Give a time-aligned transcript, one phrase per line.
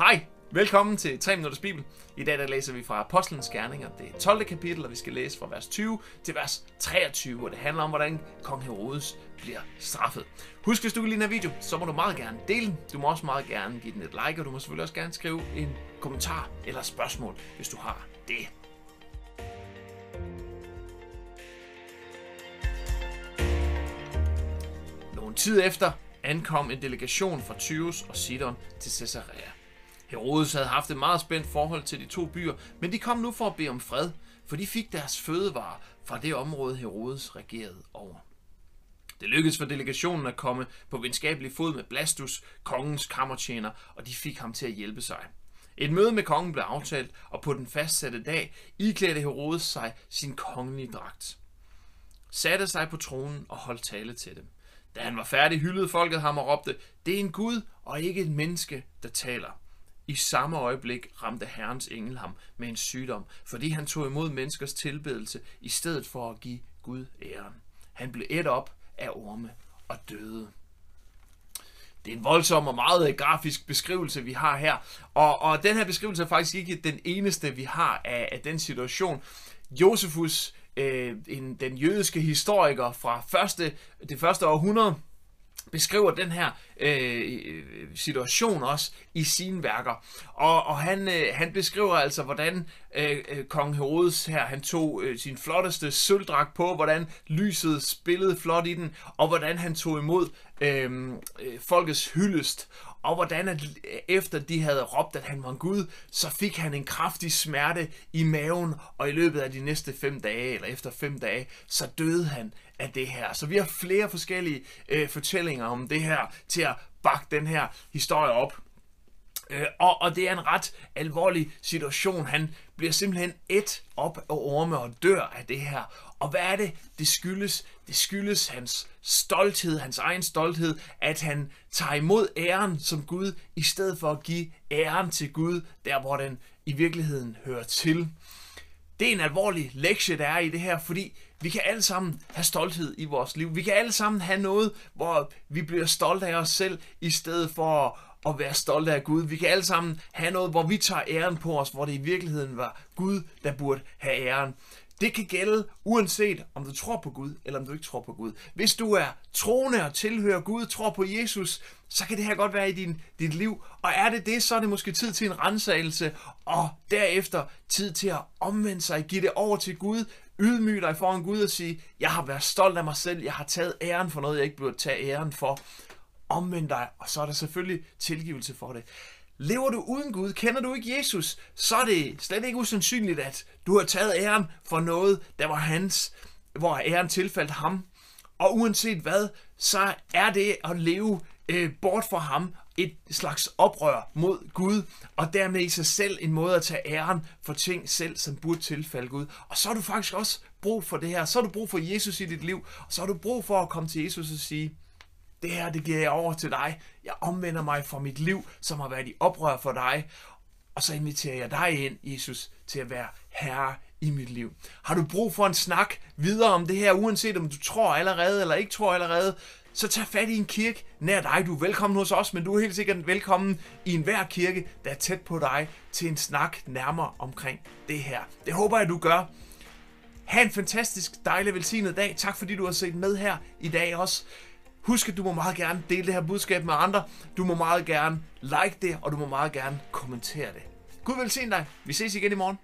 [0.00, 1.84] Hej, velkommen til 3 Minutters Bibel.
[2.16, 4.44] I dag der læser vi fra Apostlenes Gerninger, det 12.
[4.44, 7.90] kapitel, og vi skal læse fra vers 20 til vers 23, og det handler om,
[7.90, 10.24] hvordan kong Herodes bliver straffet.
[10.64, 12.78] Husk, hvis du kan lide den her video, så må du meget gerne dele den.
[12.92, 15.12] Du må også meget gerne give den et like, og du må selvfølgelig også gerne
[15.12, 18.48] skrive en kommentar eller spørgsmål, hvis du har det.
[25.14, 25.92] Nogle tid efter
[26.22, 29.59] ankom en delegation fra Tyros og Sidon til Caesarea.
[30.10, 33.32] Herodes havde haft et meget spændt forhold til de to byer, men de kom nu
[33.32, 34.10] for at bede om fred,
[34.46, 38.14] for de fik deres fødevarer fra det område, Herodes regerede over.
[39.20, 44.14] Det lykkedes for delegationen at komme på venskabelig fod med Blastus, kongens kammertjener, og de
[44.14, 45.24] fik ham til at hjælpe sig.
[45.76, 50.36] Et møde med kongen blev aftalt, og på den fastsatte dag iklædte Herodes sig sin
[50.36, 51.38] kongelige dragt.
[52.30, 54.46] Satte sig på tronen og holdt tale til dem.
[54.94, 58.20] Da han var færdig, hyldede folket ham og råbte, det er en Gud og ikke
[58.20, 59.59] et menneske, der taler.
[60.10, 64.74] I samme øjeblik ramte Herrens engel ham med en sygdom, fordi han tog imod menneskers
[64.74, 67.54] tilbedelse i stedet for at give Gud æren.
[67.92, 69.50] Han blev et op af orme
[69.88, 70.48] og døde.
[72.04, 74.76] Det er en voldsom og meget grafisk beskrivelse, vi har her.
[75.14, 78.58] Og, og den her beskrivelse er faktisk ikke den eneste, vi har af, af den
[78.58, 79.22] situation.
[79.70, 83.76] Josefus, øh, en, den jødiske historiker fra første,
[84.08, 84.94] det første århundrede,
[85.72, 86.50] beskriver den her
[86.80, 87.54] øh,
[87.94, 90.04] situation også i sine værker.
[90.34, 95.02] Og, og han, øh, han beskriver altså, hvordan øh, øh, kong Herodes her, han tog
[95.04, 99.98] øh, sin flotteste sølvdragt på, hvordan lyset spillede flot i den, og hvordan han tog
[99.98, 100.28] imod
[100.60, 101.08] øh,
[101.40, 102.68] øh folkets hyldest
[103.02, 106.56] og hvordan at øh, efter de havde råbt, at han var en Gud, så fik
[106.56, 110.68] han en kraftig smerte i maven, og i løbet af de næste fem dage, eller
[110.68, 113.32] efter fem dage, så døde han af det her.
[113.32, 116.69] Så vi har flere forskellige øh, fortællinger om det her, til at
[117.02, 118.56] bakke den her historie op.
[119.50, 122.26] Øh, og, og det er en ret alvorlig situation.
[122.26, 126.12] Han bliver simpelthen et op af orme og dør af det her.
[126.18, 127.64] Og hvad er det, det skyldes?
[127.86, 133.62] Det skyldes hans stolthed, hans egen stolthed, at han tager imod æren som Gud, i
[133.62, 138.08] stedet for at give æren til Gud, der hvor den i virkeligheden hører til.
[139.00, 142.22] Det er en alvorlig lektie, der er i det her, fordi vi kan alle sammen
[142.32, 143.56] have stolthed i vores liv.
[143.56, 147.50] Vi kan alle sammen have noget, hvor vi bliver stolte af os selv, i stedet
[147.50, 149.26] for at være stolte af Gud.
[149.26, 151.98] Vi kan alle sammen have noget, hvor vi tager æren på os, hvor det i
[151.98, 154.54] virkeligheden var Gud, der burde have æren.
[155.00, 158.12] Det kan gælde uanset om du tror på Gud, eller om du ikke tror på
[158.12, 158.32] Gud.
[158.54, 162.54] Hvis du er troende og tilhører Gud, tror på Jesus, så kan det her godt
[162.54, 163.64] være i din, dit liv.
[163.82, 167.92] Og er det det, så er det måske tid til en rensagelse, og derefter tid
[167.92, 170.04] til at omvende sig, give det over til Gud,
[170.40, 173.44] ydmyge dig foran Gud og sige, jeg har været stolt af mig selv, jeg har
[173.44, 175.58] taget æren for noget, jeg ikke burde tage æren for.
[176.28, 178.82] Omvend dig, og så er der selvfølgelig tilgivelse for det.
[179.42, 183.44] Lever du uden Gud, kender du ikke Jesus, så er det slet ikke usandsynligt, at
[183.66, 186.12] du har taget æren for noget, der var hans,
[186.52, 187.84] hvor æren tilfaldt ham.
[188.38, 189.28] Og uanset hvad,
[189.58, 194.82] så er det at leve øh, bort fra ham et slags oprør mod Gud,
[195.16, 198.60] og dermed i sig selv en måde at tage æren for ting selv, som burde
[198.60, 199.26] tilfalde Gud.
[199.48, 201.24] Og så har du faktisk også brug for det her.
[201.24, 203.62] Så har du brug for Jesus i dit liv, og så har du brug for
[203.62, 204.74] at komme til Jesus og sige,
[205.42, 206.80] det her, det giver jeg over til dig.
[207.04, 210.08] Jeg omvender mig fra mit liv, som har været i oprør for dig.
[210.74, 214.52] Og så inviterer jeg dig ind, Jesus, til at være herre i mit liv.
[214.82, 218.40] Har du brug for en snak videre om det her, uanset om du tror allerede
[218.40, 219.36] eller ikke tror allerede,
[219.72, 221.42] så tag fat i en kirke nær dig.
[221.46, 224.90] Du er velkommen hos os, men du er helt sikkert velkommen i enhver kirke, der
[224.90, 228.20] er tæt på dig, til en snak nærmere omkring det her.
[228.46, 229.24] Det håber jeg, du gør.
[230.24, 232.14] Ha' en fantastisk, dejlig, velsignet dag.
[232.16, 234.24] Tak fordi du har set med her i dag også.
[234.82, 237.02] Husk, at du må meget gerne dele det her budskab med andre.
[237.36, 240.62] Du må meget gerne like det, og du må meget gerne kommentere det.
[241.04, 241.66] Gud velsigne dig.
[241.84, 242.58] Vi ses igen i morgen.